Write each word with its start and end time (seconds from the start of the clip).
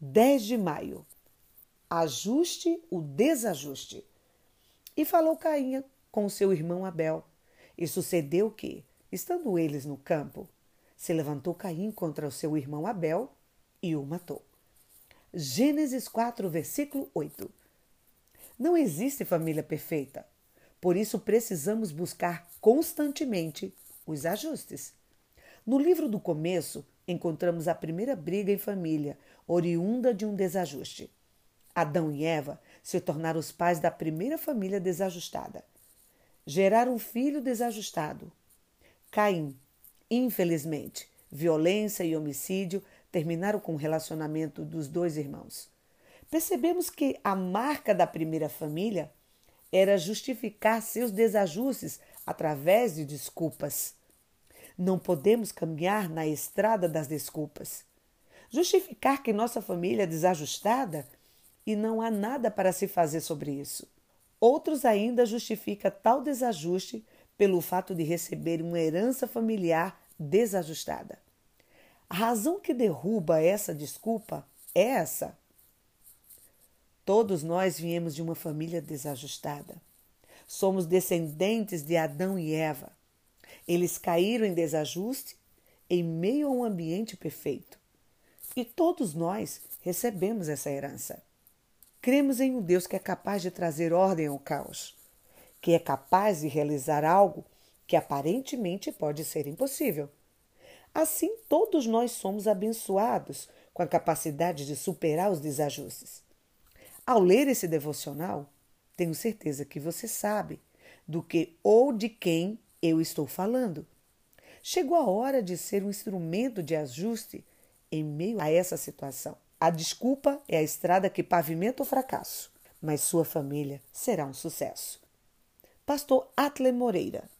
10 0.00 0.42
de 0.44 0.56
maio. 0.56 1.04
Ajuste 1.90 2.80
o 2.88 3.00
desajuste. 3.00 4.06
E 4.96 5.04
falou 5.04 5.36
Caim 5.36 5.82
com 6.12 6.28
seu 6.28 6.52
irmão 6.52 6.84
Abel. 6.84 7.24
E 7.76 7.86
sucedeu 7.86 8.50
que, 8.50 8.84
estando 9.10 9.58
eles 9.58 9.84
no 9.84 9.96
campo, 9.96 10.48
se 10.96 11.12
levantou 11.12 11.54
Caim 11.54 11.90
contra 11.90 12.28
o 12.28 12.30
seu 12.30 12.56
irmão 12.56 12.86
Abel 12.86 13.32
e 13.82 13.96
o 13.96 14.04
matou. 14.04 14.44
Gênesis 15.34 16.06
4, 16.06 16.48
versículo 16.48 17.10
8. 17.12 17.50
Não 18.58 18.76
existe 18.76 19.24
família 19.24 19.62
perfeita, 19.62 20.26
por 20.80 20.96
isso 20.96 21.18
precisamos 21.18 21.92
buscar 21.92 22.50
constantemente 22.60 23.74
os 24.06 24.24
ajustes. 24.24 24.92
No 25.68 25.78
livro 25.78 26.08
do 26.08 26.18
começo, 26.18 26.82
encontramos 27.06 27.68
a 27.68 27.74
primeira 27.74 28.16
briga 28.16 28.50
em 28.50 28.56
família, 28.56 29.18
oriunda 29.46 30.14
de 30.14 30.24
um 30.24 30.34
desajuste. 30.34 31.10
Adão 31.74 32.10
e 32.10 32.24
Eva 32.24 32.58
se 32.82 32.98
tornaram 32.98 33.38
os 33.38 33.52
pais 33.52 33.78
da 33.78 33.90
primeira 33.90 34.38
família 34.38 34.80
desajustada. 34.80 35.62
Geraram 36.46 36.94
um 36.94 36.98
filho 36.98 37.42
desajustado. 37.42 38.32
Caim, 39.10 39.54
infelizmente, 40.10 41.06
violência 41.30 42.02
e 42.02 42.16
homicídio 42.16 42.82
terminaram 43.12 43.60
com 43.60 43.74
o 43.74 43.76
relacionamento 43.76 44.64
dos 44.64 44.88
dois 44.88 45.18
irmãos. 45.18 45.68
Percebemos 46.30 46.88
que 46.88 47.20
a 47.22 47.36
marca 47.36 47.94
da 47.94 48.06
primeira 48.06 48.48
família 48.48 49.12
era 49.70 49.98
justificar 49.98 50.80
seus 50.80 51.10
desajustes 51.10 52.00
através 52.24 52.94
de 52.94 53.04
desculpas. 53.04 53.97
Não 54.78 54.96
podemos 54.96 55.50
caminhar 55.50 56.08
na 56.08 56.24
estrada 56.24 56.88
das 56.88 57.08
desculpas. 57.08 57.84
Justificar 58.48 59.22
que 59.22 59.32
nossa 59.32 59.60
família 59.60 60.04
é 60.04 60.06
desajustada 60.06 61.04
e 61.66 61.74
não 61.74 62.00
há 62.00 62.10
nada 62.10 62.50
para 62.50 62.72
se 62.72 62.86
fazer 62.86 63.20
sobre 63.20 63.50
isso. 63.50 63.88
Outros 64.40 64.84
ainda 64.84 65.26
justificam 65.26 65.90
tal 66.02 66.22
desajuste 66.22 67.04
pelo 67.36 67.60
fato 67.60 67.94
de 67.94 68.04
receber 68.04 68.62
uma 68.62 68.78
herança 68.78 69.26
familiar 69.26 70.00
desajustada. 70.18 71.18
A 72.08 72.14
razão 72.14 72.58
que 72.58 72.72
derruba 72.72 73.42
essa 73.42 73.74
desculpa 73.74 74.46
é 74.74 74.82
essa. 74.82 75.36
Todos 77.04 77.42
nós 77.42 77.78
viemos 77.78 78.14
de 78.14 78.22
uma 78.22 78.34
família 78.34 78.80
desajustada. 78.80 79.76
Somos 80.46 80.86
descendentes 80.86 81.82
de 81.82 81.96
Adão 81.96 82.38
e 82.38 82.54
Eva. 82.54 82.97
Eles 83.68 83.98
caíram 83.98 84.46
em 84.46 84.54
desajuste 84.54 85.36
em 85.90 86.02
meio 86.02 86.48
a 86.48 86.50
um 86.50 86.64
ambiente 86.64 87.18
perfeito. 87.18 87.78
E 88.56 88.64
todos 88.64 89.12
nós 89.14 89.60
recebemos 89.82 90.48
essa 90.48 90.70
herança. 90.70 91.22
Cremos 92.00 92.40
em 92.40 92.50
um 92.56 92.62
Deus 92.62 92.86
que 92.86 92.96
é 92.96 92.98
capaz 92.98 93.42
de 93.42 93.50
trazer 93.50 93.92
ordem 93.92 94.26
ao 94.26 94.38
caos, 94.38 94.96
que 95.60 95.72
é 95.72 95.78
capaz 95.78 96.40
de 96.40 96.48
realizar 96.48 97.04
algo 97.04 97.44
que 97.86 97.94
aparentemente 97.94 98.90
pode 98.90 99.24
ser 99.24 99.46
impossível. 99.46 100.08
Assim, 100.94 101.36
todos 101.48 101.86
nós 101.86 102.12
somos 102.12 102.48
abençoados 102.48 103.48
com 103.74 103.82
a 103.82 103.86
capacidade 103.86 104.66
de 104.66 104.74
superar 104.74 105.30
os 105.30 105.40
desajustes. 105.40 106.22
Ao 107.06 107.20
ler 107.20 107.48
esse 107.48 107.68
devocional, 107.68 108.50
tenho 108.96 109.14
certeza 109.14 109.64
que 109.64 109.78
você 109.78 110.08
sabe 110.08 110.58
do 111.06 111.22
que 111.22 111.56
ou 111.62 111.92
de 111.92 112.08
quem 112.08 112.58
eu 112.82 113.00
estou 113.00 113.26
falando. 113.26 113.86
Chegou 114.62 114.96
a 114.96 115.08
hora 115.08 115.42
de 115.42 115.56
ser 115.56 115.84
um 115.84 115.90
instrumento 115.90 116.62
de 116.62 116.74
ajuste 116.76 117.44
em 117.90 118.04
meio 118.04 118.40
a 118.40 118.50
essa 118.50 118.76
situação. 118.76 119.36
A 119.60 119.70
desculpa 119.70 120.40
é 120.48 120.58
a 120.58 120.62
estrada 120.62 121.10
que 121.10 121.22
pavimenta 121.22 121.82
o 121.82 121.86
fracasso, 121.86 122.52
mas 122.80 123.00
sua 123.00 123.24
família 123.24 123.80
será 123.92 124.24
um 124.24 124.34
sucesso. 124.34 125.00
Pastor 125.84 126.28
Atle 126.36 126.70
Moreira 126.70 127.28